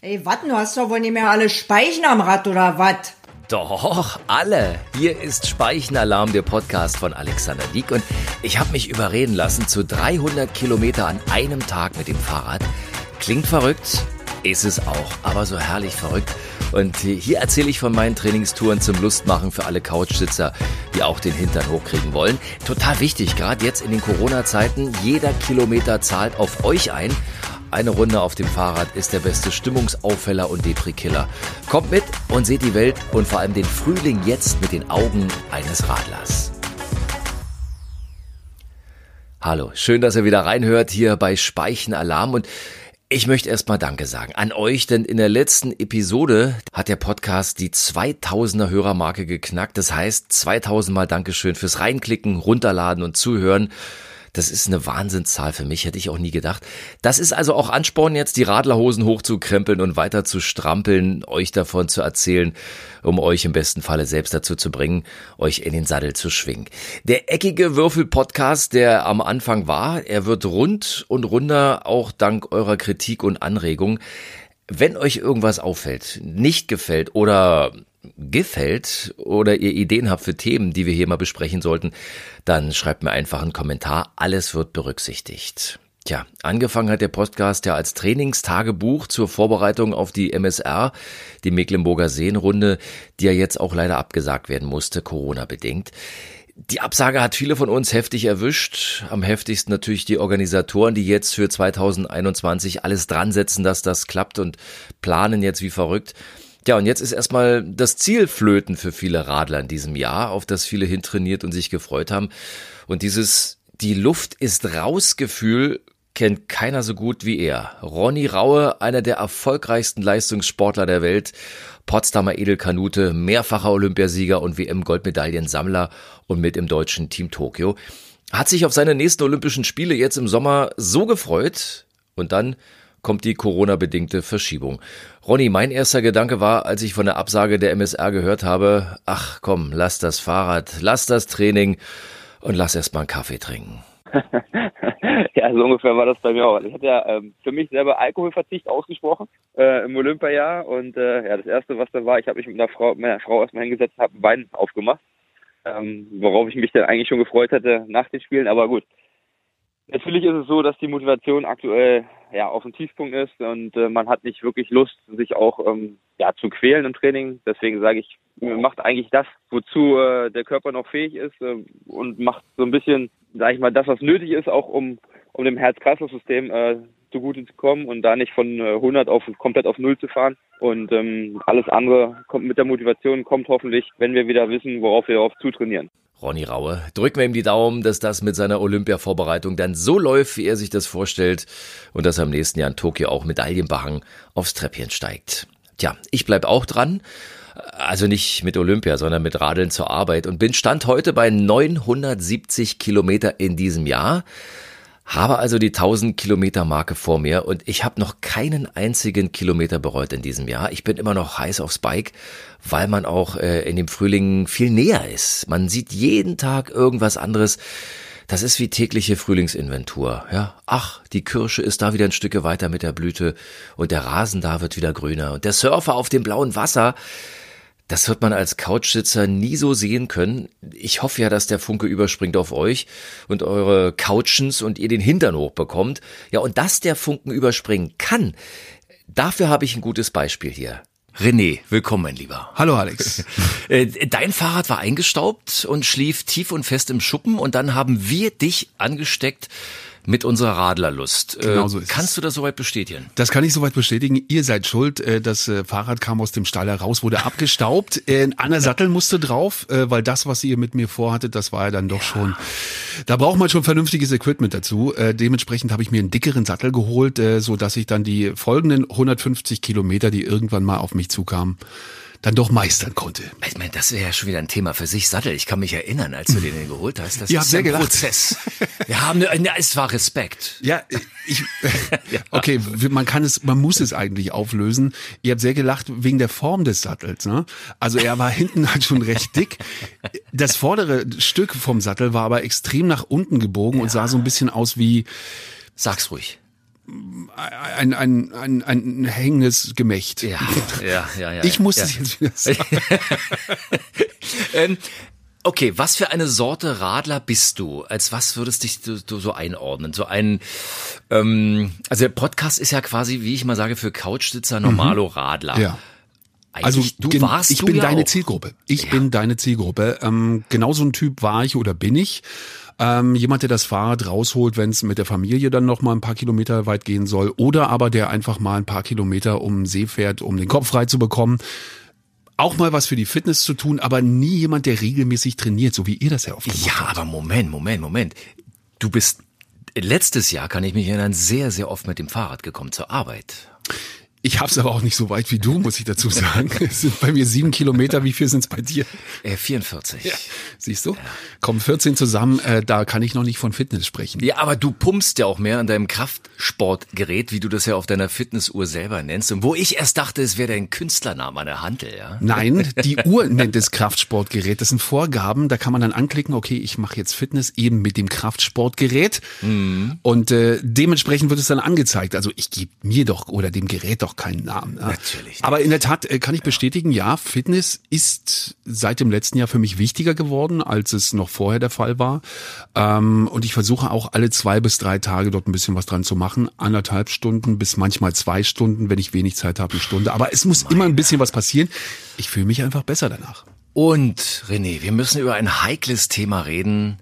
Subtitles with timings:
[0.00, 3.14] Ey, warten, du hast doch wohl nicht mehr alle Speichen am Rad oder was?
[3.48, 4.78] Doch, alle.
[4.96, 7.90] Hier ist Speichenalarm, der Podcast von Alexander Dieck.
[7.90, 8.04] Und
[8.42, 12.62] ich habe mich überreden lassen zu 300 Kilometer an einem Tag mit dem Fahrrad.
[13.18, 14.04] Klingt verrückt,
[14.44, 16.32] ist es auch, aber so herrlich verrückt.
[16.70, 20.52] Und hier erzähle ich von meinen Trainingstouren zum Lustmachen für alle Couchsitzer,
[20.94, 22.38] die auch den Hintern hochkriegen wollen.
[22.64, 24.92] Total wichtig, gerade jetzt in den Corona-Zeiten.
[25.02, 27.10] Jeder Kilometer zahlt auf euch ein.
[27.70, 31.28] Eine Runde auf dem Fahrrad ist der beste Stimmungsauffäller und Depri-Killer.
[31.68, 35.28] Kommt mit und seht die Welt und vor allem den Frühling jetzt mit den Augen
[35.50, 36.50] eines Radlers.
[39.42, 42.48] Hallo, schön, dass ihr wieder reinhört hier bei Speichenalarm und
[43.10, 47.60] ich möchte erstmal Danke sagen an euch, denn in der letzten Episode hat der Podcast
[47.60, 49.76] die 2000er Hörermarke geknackt.
[49.76, 53.70] Das heißt 2000 mal Dankeschön fürs Reinklicken, Runterladen und Zuhören.
[54.38, 56.64] Das ist eine Wahnsinnszahl für mich, hätte ich auch nie gedacht.
[57.02, 61.88] Das ist also auch Ansporn, jetzt die Radlerhosen hochzukrempeln und weiter zu strampeln, euch davon
[61.88, 62.52] zu erzählen,
[63.02, 65.02] um euch im besten Falle selbst dazu zu bringen,
[65.38, 66.66] euch in den Sattel zu schwingen.
[67.02, 72.76] Der eckige Würfel-Podcast, der am Anfang war, er wird rund und runder, auch dank eurer
[72.76, 73.98] Kritik und Anregung.
[74.70, 77.72] Wenn euch irgendwas auffällt, nicht gefällt oder
[78.16, 81.92] gefällt oder ihr Ideen habt für Themen, die wir hier mal besprechen sollten,
[82.44, 84.12] dann schreibt mir einfach einen Kommentar.
[84.16, 85.80] Alles wird berücksichtigt.
[86.04, 90.92] Tja, angefangen hat der Podcast ja als Trainingstagebuch zur Vorbereitung auf die MSR,
[91.44, 92.78] die Mecklenburger Seenrunde,
[93.20, 95.90] die ja jetzt auch leider abgesagt werden musste, Corona bedingt.
[96.66, 99.04] Die Absage hat viele von uns heftig erwischt.
[99.10, 104.40] Am heftigsten natürlich die Organisatoren, die jetzt für 2021 alles dran setzen, dass das klappt
[104.40, 104.56] und
[105.00, 106.14] planen jetzt wie verrückt.
[106.66, 110.46] Ja, und jetzt ist erstmal das Ziel flöten für viele Radler in diesem Jahr, auf
[110.46, 112.28] das viele hintrainiert und sich gefreut haben.
[112.88, 115.80] Und dieses Die Luft ist raus Gefühl
[116.18, 117.76] kennt keiner so gut wie er.
[117.80, 121.30] Ronny Raue, einer der erfolgreichsten Leistungssportler der Welt,
[121.86, 125.90] Potsdamer Edelkanute, mehrfacher Olympiasieger und WM-Goldmedaillensammler
[126.26, 127.76] und mit im deutschen Team Tokio,
[128.32, 132.56] hat sich auf seine nächsten Olympischen Spiele jetzt im Sommer so gefreut und dann
[133.02, 134.80] kommt die Corona-bedingte Verschiebung.
[135.24, 139.40] Ronny, mein erster Gedanke war, als ich von der Absage der MSR gehört habe, ach
[139.40, 141.76] komm, lass das Fahrrad, lass das Training
[142.40, 143.84] und lass erst mal einen Kaffee trinken.
[145.34, 146.60] ja, so ungefähr war das bei mir auch.
[146.60, 151.36] Ich hatte ja ähm, für mich selber Alkoholverzicht ausgesprochen äh, im Olympiajahr und äh, ja,
[151.36, 153.64] das erste, was da war, ich habe mich mit einer Frau, mit einer Frau erstmal
[153.64, 155.00] hingesetzt, habe Wein aufgemacht,
[155.64, 158.84] ähm, worauf ich mich dann eigentlich schon gefreut hätte nach den Spielen, aber gut.
[159.88, 163.88] Natürlich ist es so, dass die Motivation aktuell ja auf dem Tiefpunkt ist und äh,
[163.88, 167.40] man hat nicht wirklich Lust, sich auch ähm, ja zu quälen im Training.
[167.46, 172.18] Deswegen sage ich, macht eigentlich das, wozu äh, der Körper noch fähig ist äh, und
[172.18, 174.98] macht so ein bisschen, sage ich mal, das, was nötig ist, auch um
[175.38, 176.76] um dem Herz-Kreislauf-System äh,
[177.12, 180.36] zugute zu kommen und da nicht von äh, 100 auf komplett auf Null zu fahren.
[180.58, 185.06] Und ähm, alles andere kommt mit der Motivation, kommt hoffentlich, wenn wir wieder wissen, worauf
[185.06, 185.90] wir auf zutrainieren.
[186.20, 186.82] Ronny Raue.
[186.94, 190.56] Drücken wir ihm die Daumen, dass das mit seiner Olympia-Vorbereitung dann so läuft, wie er
[190.56, 191.46] sich das vorstellt
[191.92, 195.46] und dass er im nächsten Jahr in Tokio auch Medaillenbehang aufs Treppchen steigt.
[195.76, 197.00] Tja, ich bleib auch dran.
[197.72, 202.78] Also nicht mit Olympia, sondern mit Radeln zur Arbeit und bin Stand heute bei 970
[202.78, 204.24] Kilometer in diesem Jahr.
[205.08, 209.78] Habe also die 1000 Kilometer Marke vor mir und ich habe noch keinen einzigen Kilometer
[209.78, 210.70] bereut in diesem Jahr.
[210.70, 212.12] Ich bin immer noch heiß aufs Bike,
[212.62, 215.48] weil man auch äh, in dem Frühling viel näher ist.
[215.48, 217.56] Man sieht jeden Tag irgendwas anderes.
[218.26, 220.26] Das ist wie tägliche Frühlingsinventur.
[220.30, 223.34] Ja, ach, die Kirsche ist da wieder ein Stücke weiter mit der Blüte
[223.76, 226.94] und der Rasen da wird wieder grüner und der Surfer auf dem blauen Wasser.
[227.88, 230.50] Das wird man als Couchsitzer nie so sehen können.
[230.72, 232.86] Ich hoffe ja, dass der Funke überspringt auf euch
[233.28, 236.02] und eure Couchens und ihr den Hintern hochbekommt.
[236.30, 238.34] Ja, und dass der Funken überspringen kann,
[239.06, 240.82] dafür habe ich ein gutes Beispiel hier.
[241.16, 242.50] René, willkommen, mein Lieber.
[242.54, 243.24] Hallo, Alex.
[243.70, 248.08] Äh, dein Fahrrad war eingestaubt und schlief tief und fest im Schuppen und dann haben
[248.08, 249.48] wir dich angesteckt
[250.08, 251.38] mit unserer Radlerlust.
[251.40, 252.14] Genau so ist Kannst es.
[252.14, 253.06] du das soweit bestätigen?
[253.14, 254.24] Das kann ich soweit bestätigen.
[254.28, 255.00] Ihr seid schuld.
[255.00, 258.02] Äh, Das äh, Fahrrad kam aus dem Stall heraus, wurde abgestaubt.
[258.08, 261.66] Äh, Anna Sattel musste drauf, äh, weil das, was ihr mit mir vorhattet, das war
[261.66, 262.34] ja dann doch schon.
[263.04, 264.94] Da braucht man schon vernünftiges Equipment dazu.
[264.96, 268.32] Äh, Dementsprechend habe ich mir einen dickeren Sattel geholt, äh, so dass ich dann die
[268.34, 271.58] folgenden 150 Kilometer, die irgendwann mal auf mich zukamen,
[272.22, 273.22] dann doch meistern konnte.
[273.46, 275.08] Ich meine, das wäre ja schon wieder ein Thema für sich.
[275.08, 277.20] Sattel, ich kann mich erinnern, als du den geholt hast.
[277.20, 277.82] Das Ihr ist habt sehr ein gelacht.
[277.82, 278.36] Prozess.
[278.86, 280.58] Wir haben, eine, ne, es war Respekt.
[280.60, 280.82] Ja,
[281.26, 281.44] ich,
[282.30, 282.60] okay,
[282.90, 284.94] man kann es, man muss es eigentlich auflösen.
[285.22, 287.46] Ihr habt sehr gelacht wegen der Form des Sattels, ne?
[287.78, 289.58] Also er war hinten halt schon recht dick.
[290.32, 294.24] Das vordere Stück vom Sattel war aber extrem nach unten gebogen und sah so ein
[294.24, 295.04] bisschen aus wie,
[295.76, 296.40] Sag's ruhig.
[297.36, 300.22] Ein, ein, ein, ein hängendes Gemächt.
[300.22, 300.38] Ja,
[300.82, 301.44] ja, ja, ja.
[301.44, 301.84] Ich muss ja.
[301.84, 302.64] es jetzt wieder sagen.
[304.54, 304.78] ähm,
[305.44, 307.82] okay, was für eine Sorte Radler bist du?
[307.84, 309.92] Als was würdest dich du, du so einordnen?
[309.92, 310.40] So ein,
[311.10, 315.56] ähm, also der Podcast ist ja quasi, wie ich mal sage, für Couchsitzer normalo Radler.
[315.56, 315.62] Mhm.
[315.62, 315.78] Ja.
[316.52, 318.06] Also du gen- warst ich du bin ja deine auch.
[318.06, 318.54] Zielgruppe.
[318.66, 318.90] Ich Ja.
[318.90, 319.98] bin deine Zielgruppe.
[320.02, 322.22] Ähm, genau so ein Typ war ich oder bin ich.
[322.80, 326.00] Ähm, jemand, der das Fahrrad rausholt, wenn es mit der Familie dann noch mal ein
[326.00, 329.66] paar Kilometer weit gehen soll, oder aber der einfach mal ein paar Kilometer um den
[329.66, 331.38] See fährt, um den Kopf frei zu bekommen.
[332.36, 335.88] Auch mal was für die Fitness zu tun, aber nie jemand, der regelmäßig trainiert, so
[335.88, 338.14] wie ihr das ja oft gemacht Ja, aber Moment, Moment, Moment.
[338.78, 339.22] Du bist
[339.76, 343.48] letztes Jahr, kann ich mich erinnern, sehr, sehr oft mit dem Fahrrad gekommen zur Arbeit.
[344.22, 346.50] Ich hab's aber auch nicht so weit wie du, muss ich dazu sagen.
[346.60, 348.02] Es sind bei mir sieben Kilometer.
[348.04, 348.84] Wie viel sind's bei dir?
[349.22, 350.12] Äh, 44.
[350.58, 350.96] Siehst du?
[351.40, 352.40] Kommen 14 zusammen.
[352.40, 354.22] Äh, da kann ich noch nicht von Fitness sprechen.
[354.22, 357.86] Ja, aber du pumpst ja auch mehr an deinem Kraftsportgerät, wie du das ja auf
[357.86, 359.30] deiner Fitnessuhr selber nennst.
[359.30, 362.18] Und wo ich erst dachte, es wäre dein Künstlername an der Hantel, ja.
[362.20, 364.60] Nein, die Uhr nennt es Kraftsportgerät.
[364.60, 367.96] Das sind Vorgaben, da kann man dann anklicken, okay, ich mache jetzt Fitness eben mit
[367.96, 369.20] dem Kraftsportgerät.
[370.02, 372.14] Und äh, dementsprechend wird es dann angezeigt.
[372.14, 374.74] Also ich gebe mir doch oder dem Gerät doch keinen Namen.
[374.74, 374.82] Ne?
[374.82, 375.44] Natürlich nicht.
[375.44, 379.48] Aber in der Tat äh, kann ich bestätigen, ja, Fitness ist seit dem letzten Jahr
[379.48, 382.22] für mich wichtiger geworden, als es noch vorher der Fall war.
[382.74, 386.04] Ähm, und ich versuche auch alle zwei bis drei Tage dort ein bisschen was dran
[386.04, 386.50] zu machen.
[386.56, 390.12] Anderthalb Stunden bis manchmal zwei Stunden, wenn ich wenig Zeit habe, eine Stunde.
[390.12, 391.68] Aber es muss immer ein bisschen was passieren.
[392.16, 393.44] Ich fühle mich einfach besser danach.
[393.72, 396.98] Und René, wir müssen über ein heikles Thema reden.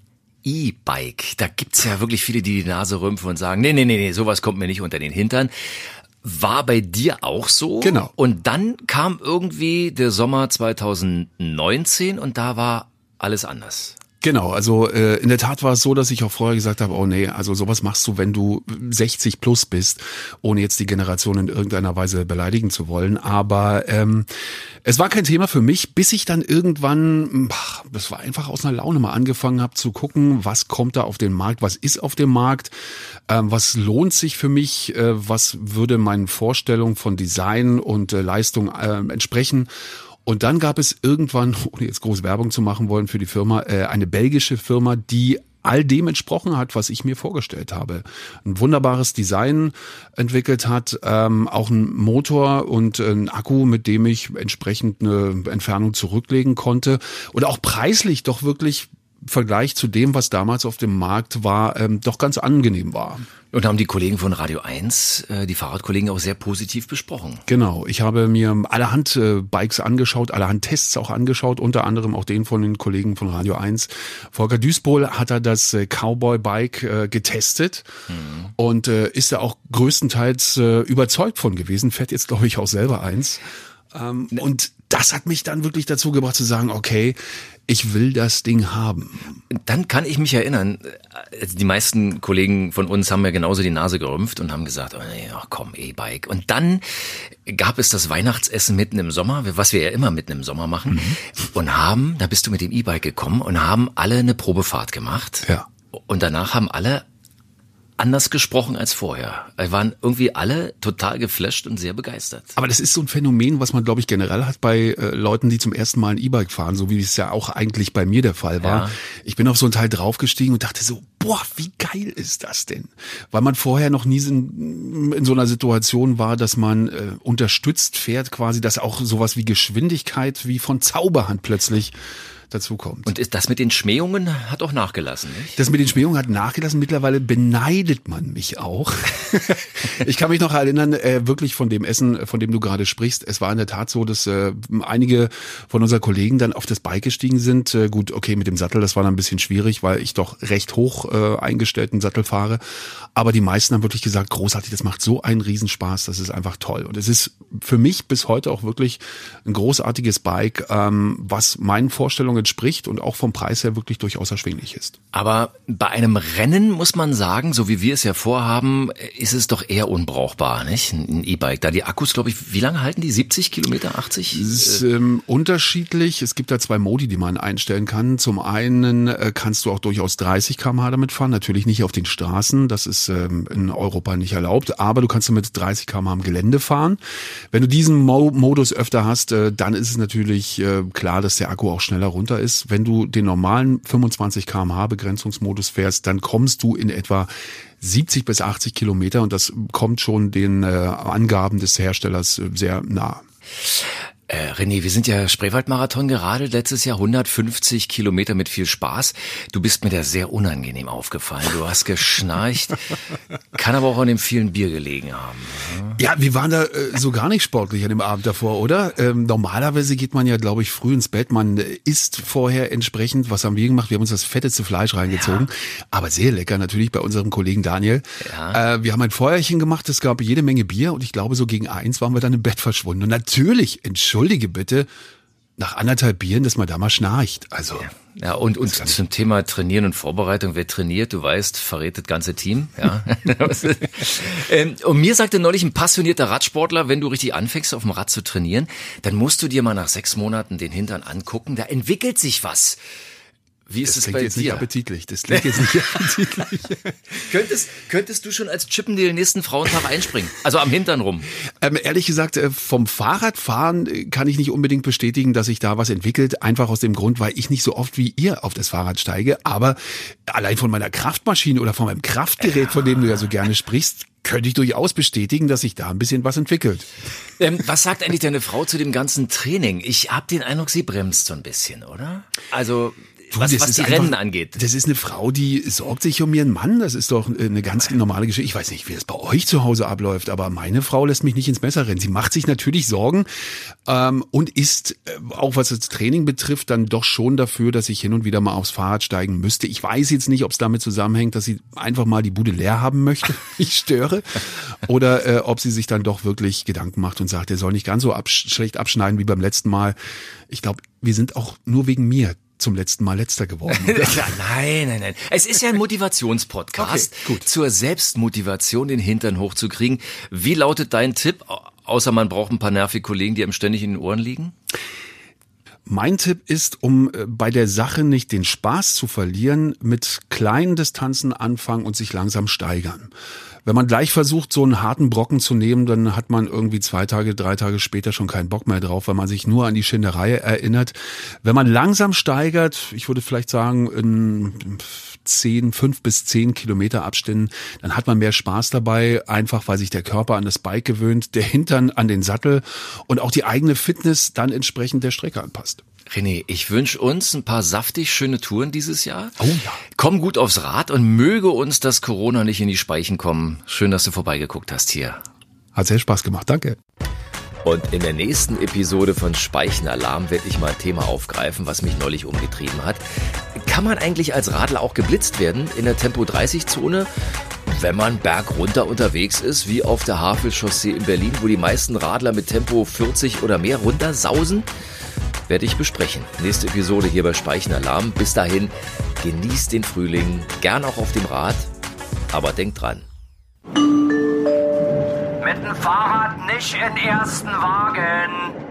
[0.47, 1.37] E-Bike.
[1.39, 4.13] Da gibt's ja wirklich viele, die die Nase rümpfen und sagen, nee, nee, nee, nee,
[4.13, 5.51] sowas kommt mir nicht unter den Hintern.
[6.29, 7.79] War bei dir auch so?
[7.79, 8.11] Genau.
[8.17, 12.89] Und dann kam irgendwie der Sommer 2019 und da war
[13.19, 13.95] alles anders.
[14.23, 16.95] Genau, also äh, in der Tat war es so, dass ich auch vorher gesagt habe,
[16.95, 20.03] oh nee, also sowas machst du, wenn du 60 plus bist,
[20.43, 23.19] ohne jetzt die Generation in irgendeiner Weise beleidigen zu wollen.
[23.19, 24.25] Aber ähm,
[24.83, 28.65] es war kein Thema für mich, bis ich dann irgendwann, ach, das war einfach aus
[28.65, 32.03] einer Laune mal angefangen habe zu gucken, was kommt da auf den Markt, was ist
[32.03, 32.71] auf dem Markt,
[33.29, 38.23] ähm, was lohnt sich für mich, äh, was würde meinen Vorstellungen von Design und äh,
[38.23, 39.69] Leistung äh, entsprechen.
[40.27, 43.63] Und dann gab es irgendwann, ohne jetzt groß Werbung zu machen wollen für die Firma,
[43.63, 48.03] äh, eine belgische Firma, die all dem entsprochen hat, was ich mir vorgestellt habe.
[48.45, 49.73] Ein wunderbares Design
[50.17, 55.93] entwickelt hat, ähm, auch ein Motor und ein Akku, mit dem ich entsprechend eine Entfernung
[55.93, 56.99] zurücklegen konnte
[57.33, 58.89] und auch preislich doch wirklich
[59.27, 63.19] Vergleich zu dem, was damals auf dem Markt war, ähm, doch ganz angenehm war.
[63.53, 67.39] Und haben die Kollegen von Radio 1, äh, die Fahrradkollegen, auch sehr positiv besprochen.
[67.47, 72.25] Genau, ich habe mir allerhand äh, Bikes angeschaut, allerhand Tests auch angeschaut, unter anderem auch
[72.25, 73.89] den von den Kollegen von Radio 1.
[74.31, 77.85] Volker Duisbol hat er das äh, Cowboy-Bike äh, getestet
[78.57, 82.67] und äh, ist da auch größtenteils äh, überzeugt von gewesen, fährt jetzt glaube ich auch
[82.67, 83.41] selber eins.
[83.95, 87.15] Ähm, und das hat mich dann wirklich dazu gebracht zu sagen, okay,
[87.67, 89.43] ich will das Ding haben.
[89.65, 90.79] Dann kann ich mich erinnern,
[91.33, 94.95] äh, die meisten Kollegen von uns haben ja genauso die Nase gerümpft und haben gesagt,
[94.95, 96.29] oh nee, ach komm, E-Bike.
[96.29, 96.81] Und dann
[97.57, 101.01] gab es das Weihnachtsessen mitten im Sommer, was wir ja immer mitten im Sommer machen,
[101.55, 105.47] und haben, da bist du mit dem E-Bike gekommen und haben alle eine Probefahrt gemacht.
[105.49, 105.67] Ja.
[106.07, 107.05] Und danach haben alle
[107.97, 109.47] anders gesprochen als vorher.
[109.57, 112.45] Wir waren irgendwie alle total geflasht und sehr begeistert.
[112.57, 115.51] Aber das ist so ein Phänomen, was man, glaube ich, generell hat bei äh, Leuten,
[115.51, 118.23] die zum ersten Mal ein E-Bike fahren, so wie es ja auch eigentlich bei mir
[118.23, 118.87] der Fall war.
[118.87, 118.91] Ja.
[119.25, 122.67] Ich bin auf so ein Teil draufgestiegen und dachte so, boah, wie geil ist das
[122.67, 122.89] denn?
[123.31, 127.97] Weil man vorher noch nie in, in so einer Situation war, dass man äh, unterstützt
[127.97, 131.93] fährt quasi, dass auch sowas wie Geschwindigkeit wie von Zauberhand plötzlich
[132.51, 133.07] dazu kommt.
[133.07, 135.59] Und ist das mit den Schmähungen hat auch nachgelassen, nicht?
[135.59, 136.79] Das mit den Schmähungen hat nachgelassen.
[136.79, 138.93] Mittlerweile beneidet man mich auch.
[140.07, 143.27] ich kann mich noch erinnern, äh, wirklich von dem Essen, von dem du gerade sprichst.
[143.27, 144.53] Es war in der Tat so, dass äh,
[144.83, 145.29] einige
[145.69, 147.75] von unseren Kollegen dann auf das Bike gestiegen sind.
[147.75, 150.41] Äh, gut, okay, mit dem Sattel, das war dann ein bisschen schwierig, weil ich doch
[150.43, 152.59] recht hoch äh, eingestellten Sattel fahre.
[153.15, 156.57] Aber die meisten haben wirklich gesagt, großartig, das macht so einen Riesenspaß, das ist einfach
[156.59, 156.83] toll.
[156.83, 157.31] Und es ist
[157.63, 159.01] für mich bis heute auch wirklich
[159.47, 164.31] ein großartiges Bike, ähm, was meinen Vorstellungen entspricht und auch vom Preis her wirklich durchaus
[164.31, 164.99] erschwinglich ist.
[165.13, 169.47] Aber bei einem Rennen muss man sagen, so wie wir es ja vorhaben, ist es
[169.47, 170.93] doch eher unbrauchbar, nicht?
[170.93, 171.61] Ein E-Bike.
[171.61, 173.11] Da die Akkus, glaube ich, wie lange halten die?
[173.11, 174.35] 70 Kilometer, 80?
[174.35, 176.23] Es ist ähm, unterschiedlich.
[176.23, 178.19] Es gibt da zwei Modi, die man einstellen kann.
[178.19, 181.31] Zum einen äh, kannst du auch durchaus 30 km/h damit fahren.
[181.31, 185.29] Natürlich nicht auf den Straßen, das ist ähm, in Europa nicht erlaubt, aber du kannst
[185.29, 186.99] damit 30 km am Gelände fahren.
[187.51, 191.37] Wenn du diesen Mo Modus öfter hast, äh, dann ist es natürlich äh, klar, dass
[191.37, 192.71] der Akku auch schneller runter ist.
[192.71, 197.29] Wenn du den normalen 25 km/h Begrenzungsmodus fährst, dann kommst du in etwa
[197.81, 202.83] 70 bis 80 Kilometer und das kommt schon den äh, Angaben des Herstellers äh, sehr
[202.83, 203.21] nah.
[204.29, 209.15] Äh, René, wir sind ja Spreewaldmarathon geradelt, letztes Jahr 150 Kilometer mit viel Spaß.
[209.53, 211.47] Du bist mir da sehr unangenehm aufgefallen.
[211.53, 212.75] Du hast geschnarcht,
[213.57, 215.39] kann aber auch an dem vielen Bier gelegen haben.
[216.01, 218.99] Ja, wir waren da äh, so gar nicht sportlich an dem Abend davor, oder?
[218.99, 221.31] Ähm, normalerweise geht man ja, glaube ich, früh ins Bett.
[221.31, 223.31] Man äh, isst vorher entsprechend.
[223.31, 223.91] Was haben wir gemacht?
[223.91, 225.47] Wir haben uns das fetteste Fleisch reingezogen.
[225.49, 225.87] Ja.
[225.93, 228.03] Aber sehr lecker natürlich bei unserem Kollegen Daniel.
[228.29, 228.75] Ja.
[228.75, 229.89] Äh, wir haben ein Feuerchen gemacht.
[229.89, 232.43] Es gab jede Menge Bier und ich glaube, so gegen eins waren wir dann im
[232.43, 233.05] Bett verschwunden.
[233.05, 234.87] Und natürlich, Entschuldigung, entschuldige bitte,
[235.59, 237.47] nach anderthalb Bieren, dass man da mal schnarcht.
[237.51, 237.75] Also.
[238.15, 242.05] Ja, ja und, und zum Thema Trainieren und Vorbereitung, wer trainiert, du weißt, verrät das
[242.05, 242.69] ganze Team.
[242.79, 243.05] Ja.
[244.49, 248.11] Ähm, und mir sagte neulich ein passionierter Radsportler, wenn du richtig anfängst, auf dem Rad
[248.11, 248.69] zu trainieren,
[249.03, 252.77] dann musst du dir mal nach sechs Monaten den Hintern angucken, da entwickelt sich was.
[253.69, 254.43] Wie ist das es bei jetzt dir?
[254.43, 255.07] Nicht appetitlich.
[255.07, 256.61] Das klingt jetzt nicht appetitlich.
[257.33, 260.31] könntest, könntest du schon als Chippendale nächsten Frauentag einspringen?
[260.45, 261.23] Also am Hintern rum?
[261.61, 265.79] Ähm, ehrlich gesagt, äh, vom Fahrradfahren äh, kann ich nicht unbedingt bestätigen, dass sich da
[265.79, 266.43] was entwickelt.
[266.43, 269.45] Einfach aus dem Grund, weil ich nicht so oft wie ihr auf das Fahrrad steige.
[269.45, 269.75] Aber
[270.27, 274.07] allein von meiner Kraftmaschine oder von meinem Kraftgerät, von dem du ja so gerne sprichst,
[274.23, 276.85] könnte ich durchaus bestätigen, dass sich da ein bisschen was entwickelt.
[277.39, 279.81] Ähm, was sagt eigentlich deine Frau zu dem ganzen Training?
[279.85, 282.25] Ich habe den Eindruck, sie bremst so ein bisschen, oder?
[282.51, 282.93] Also
[283.35, 284.63] was, was die einfach, Rennen angeht.
[284.63, 286.81] Das ist eine Frau, die sorgt sich um ihren Mann.
[286.81, 288.47] Das ist doch eine ganz normale Geschichte.
[288.47, 291.35] Ich weiß nicht, wie es bei euch zu Hause abläuft, aber meine Frau lässt mich
[291.35, 292.01] nicht ins Messer rennen.
[292.01, 293.25] Sie macht sich natürlich Sorgen
[293.87, 298.01] ähm, und ist, äh, auch was das Training betrifft, dann doch schon dafür, dass ich
[298.01, 299.67] hin und wieder mal aufs Fahrrad steigen müsste.
[299.67, 302.81] Ich weiß jetzt nicht, ob es damit zusammenhängt, dass sie einfach mal die Bude leer
[302.81, 304.23] haben möchte, ich störe,
[304.89, 307.87] oder äh, ob sie sich dann doch wirklich Gedanken macht und sagt, er soll nicht
[307.87, 309.95] ganz so absch schlecht abschneiden wie beim letzten Mal.
[310.49, 313.79] Ich glaube, wir sind auch nur wegen mir zum letzten Mal letzter geworden.
[313.87, 315.15] nein, nein, nein.
[315.31, 320.01] Es ist ja ein Motivationspodcast okay, zur Selbstmotivation den Hintern hochzukriegen.
[320.31, 321.45] Wie lautet dein Tipp?
[321.85, 324.53] Außer man braucht ein paar nervige Kollegen, die einem ständig in den Ohren liegen?
[325.89, 330.75] Mein Tipp ist, um äh, bei der Sache nicht den Spaß zu verlieren, mit kleinen
[330.75, 333.11] Distanzen anfangen und sich langsam steigern.
[333.65, 337.07] Wenn man gleich versucht, so einen harten Brocken zu nehmen, dann hat man irgendwie zwei
[337.07, 339.85] Tage, drei Tage später schon keinen Bock mehr drauf, weil man sich nur an die
[339.85, 340.93] Schinderei erinnert.
[341.45, 344.79] Wenn man langsam steigert, ich würde vielleicht sagen, in
[345.27, 347.51] zehn, fünf bis zehn Kilometer Abständen,
[347.83, 351.35] dann hat man mehr Spaß dabei, einfach weil sich der Körper an das Bike gewöhnt,
[351.35, 352.63] der Hintern an den Sattel
[353.07, 355.85] und auch die eigene Fitness dann entsprechend der Strecke anpasst.
[356.11, 359.31] René, ich wünsche uns ein paar saftig schöne Touren dieses Jahr.
[359.41, 359.73] Oh ja.
[359.97, 363.63] Komm gut aufs Rad und möge uns das Corona nicht in die Speichen kommen.
[363.67, 365.17] Schön, dass du vorbeigeguckt hast hier.
[365.73, 366.77] Hat sehr Spaß gemacht, danke.
[367.67, 371.99] Und in der nächsten Episode von Speichenalarm werde ich mal ein Thema aufgreifen, was mich
[371.99, 372.95] neulich umgetrieben hat.
[373.67, 377.09] Kann man eigentlich als Radler auch geblitzt werden in der Tempo 30 Zone?
[377.81, 382.33] Wenn man bergunter unterwegs ist, wie auf der Havelchaussee in Berlin, wo die meisten Radler
[382.33, 384.63] mit Tempo 40 oder mehr runtersausen?
[385.49, 386.25] werde ich besprechen.
[386.43, 388.13] Nächste Episode hier bei Speichenalarm.
[388.13, 388.71] Bis dahin,
[389.25, 391.57] genießt den Frühling, gern auch auf dem Rad,
[392.33, 393.03] aber denkt dran.
[395.75, 398.66] Fahrrad nicht in ersten Wagen.